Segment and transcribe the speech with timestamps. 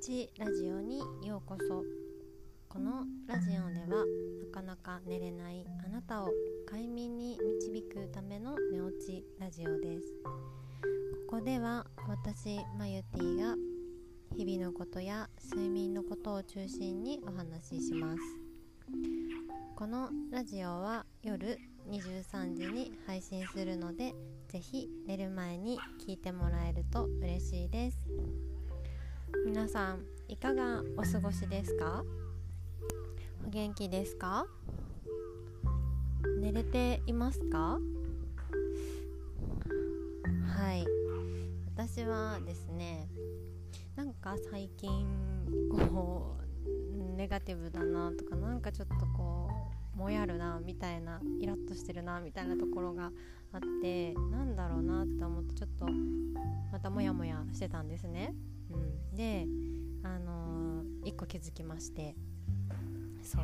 [0.00, 1.84] ちラジオにようこそ。
[2.70, 4.06] このラジオでは
[4.42, 6.30] なかなか寝れないあなたを
[6.66, 10.06] 快眠に導くための寝落ちラジオです。
[11.28, 13.54] ここでは私マユティが
[14.34, 18.20] 日々のことや睡眠のことを中心にお話しします。
[19.76, 21.58] このラジオは夜
[21.90, 24.14] 23時に配信するので
[24.48, 27.79] ぜひ寝る前に聞いてもらえると嬉しいです。
[29.52, 32.04] 皆さんいかがお過ごしですか？
[33.44, 34.46] お元気ですか？
[36.40, 37.80] 寝れていますか？
[40.56, 40.86] はい。
[41.74, 43.08] 私はですね
[43.96, 44.88] なんか最近
[45.68, 49.50] こうネガティブだなとかなんかちょっとこ
[49.96, 53.10] うもやるなみたいなイラッとしてるなみたいなところが
[53.52, 55.86] あってなんだろうなって思ってちょっと
[56.70, 58.32] またモヤモヤしてたんですね、
[58.70, 59.46] うん、で
[60.02, 62.14] あのー、1個気づきまして
[63.22, 63.42] そう。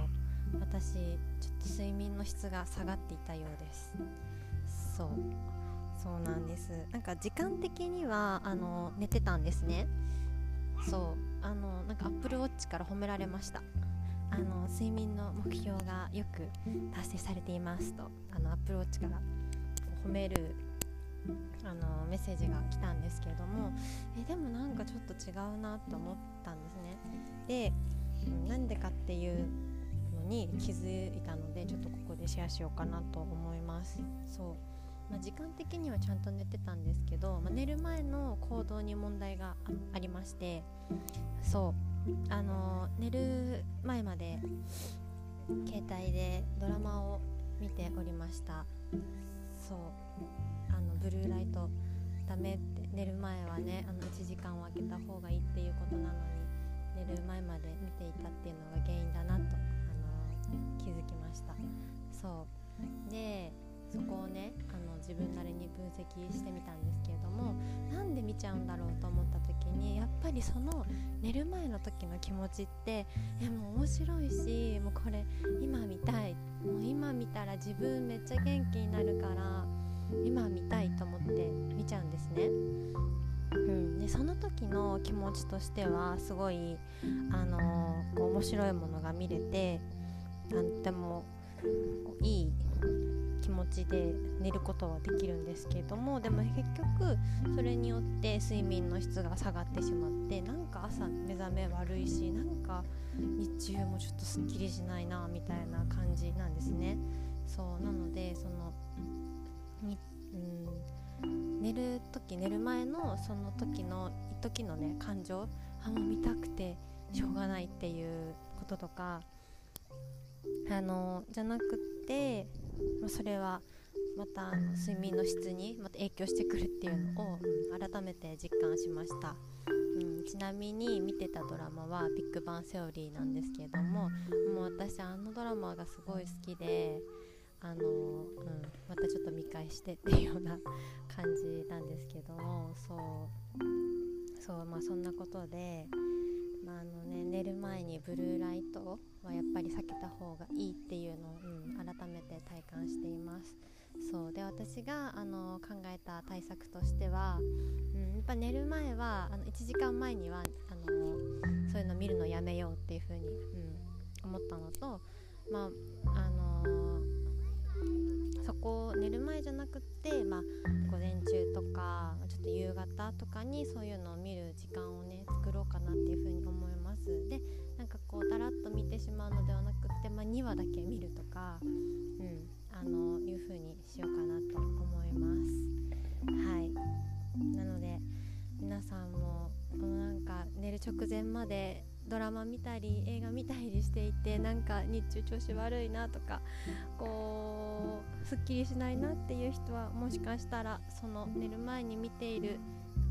[0.61, 3.93] 私ちょっと睡眠の質が下がっていたようです。
[4.97, 5.09] そう。
[6.03, 6.71] そうなんです。
[6.93, 9.87] なんか時間的にはあの寝てたんですね。
[10.89, 11.45] そう。
[11.45, 13.63] あのなんかアップルウォッチから褒められました。
[14.31, 16.49] あの睡眠の目標がよく
[16.95, 18.11] 達成されていますと。
[18.35, 19.21] あのアップルウォッチから
[20.05, 20.55] 褒める
[21.65, 23.73] あのメッセージが来たんですけれども
[24.19, 27.71] えでもなんかちょっと違うなと思ったんですね。
[27.71, 27.73] で
[28.49, 29.47] なんでかっていう
[30.23, 33.99] のに気づいたのでちょっとここでシェアしようかなと思います。
[34.29, 34.55] そう。
[35.11, 39.55] まあ、時間的にはちゃんと寝てたんですけど、まあ、寝る前の行動に問題が
[39.93, 40.65] ありまして
[41.43, 41.75] そ
[42.29, 42.33] う。
[42.33, 44.39] あの寝る前まで
[45.65, 47.21] 携帯でドラマを
[47.61, 48.65] 見ておりました。
[49.57, 50.46] そう。
[51.07, 51.71] ブルーライト
[52.27, 61.55] ダメって寝る前はねあの1時間を空けた方がいいっていうことなのに寝る前まで見ていたっていうのが原因だなとあの気づきました。
[62.11, 62.47] そ
[63.09, 63.11] う。
[63.11, 63.53] で
[63.91, 66.03] そこをねあの自分なりに分析
[66.33, 67.55] してみたんですけれども
[67.93, 70.85] なんで見ちゃうんだろうと思った時にやっぱりその
[71.23, 73.07] 寝る前の時の気持ちって
[73.41, 75.25] えもう面白いしもうこれ
[75.63, 76.35] 今見たい
[76.65, 79.26] もう今見たら自分めっちゃ元気になるから
[85.07, 86.77] 気持ちとしてはすごい、
[87.31, 89.81] あのー、面白いものが見れて
[90.51, 91.25] なんても
[92.23, 92.53] いい
[93.41, 97.17] 気持ちで寝ることはできるんですけれどもでも結局
[97.55, 102.83] それによって睡眠の質が下がってしまってなんか朝目覚め悪いしなんか
[103.17, 106.99] 日中もちょっとすっきりしないなみたいな感じなんですね。
[107.47, 108.73] そうなのでその
[109.83, 109.97] に、
[111.23, 114.11] うん、寝る時寝る前のその時の
[114.47, 115.49] 時のね感情
[115.83, 116.79] あもう見たくて
[117.13, 119.21] しょうがないっていうこととか
[120.71, 122.47] あのじゃなくて
[123.01, 123.61] まあ、それは
[124.17, 127.39] また睡眠の質にまた影響してくるっていうのを、
[127.79, 129.35] 改めて実感しました、
[129.99, 134.11] うん、ちなみに見てたドラマは「ビッグバンセオリー」なんですけれども
[134.55, 137.01] もう私あのドラマがすごい好きで
[137.61, 140.59] あの、うん、またちょっと見返してっていうような
[141.09, 142.35] 感じなんですけど
[142.77, 143.77] そう。
[144.47, 145.89] そうまあそんなことで
[146.65, 153.57] まああのね、寝る前にブルーライトはやっぱり避けた方がいいっていうのを、うん、改めて体感しています。
[154.11, 157.39] そうで私があの考えた対策としては、
[157.95, 160.85] うん、やっぱ寝る前はあの1時間前にはあの
[161.73, 163.29] そういうの見るのやめようっていう風に、
[164.25, 165.01] うん、思ったのと
[165.51, 165.71] ま
[166.15, 166.46] ああの
[168.47, 170.41] そこ寝る前じゃなくって、まあ、
[170.89, 177.05] 午前中とかちょっと夕方とかにそういうのを見る時間をね作ろうかなっていうふうに思います。
[177.29, 177.41] で
[177.77, 185.53] なんかこうだらっと見てしまうのではなくって、まあ、2話だけ見るとか、うん、あのいうふうにしようかなと思います。
[186.49, 186.71] はい。
[187.57, 188.01] なので
[188.61, 193.91] 皆さんもなんか寝る直前までドラマ見たり映画見たりし
[194.37, 196.41] ていてなんか日中調子悪いなとか
[196.99, 202.61] こうすっきりしないなっていう人はもしかしたらその寝る前に見ている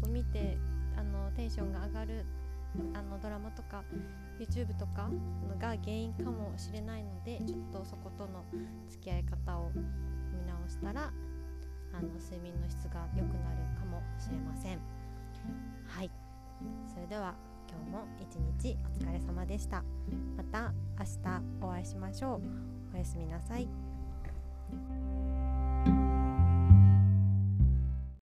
[0.01, 0.57] こう見て
[0.97, 2.25] あのテンションが上がる
[2.93, 3.83] あのドラマとか
[4.39, 5.09] YouTube とか
[5.59, 8.43] が原因かもしれないのでちょっとそことの
[8.89, 11.11] 付き合い方を見直したら
[11.93, 14.79] あの睡眠の質が良くなるかもしれません。
[15.87, 16.11] はい。
[16.93, 17.35] それでは
[17.75, 19.83] 今日も一日お疲れ様でした。
[20.37, 22.41] また明日お会いしましょう。
[22.93, 23.94] おやすみなさい。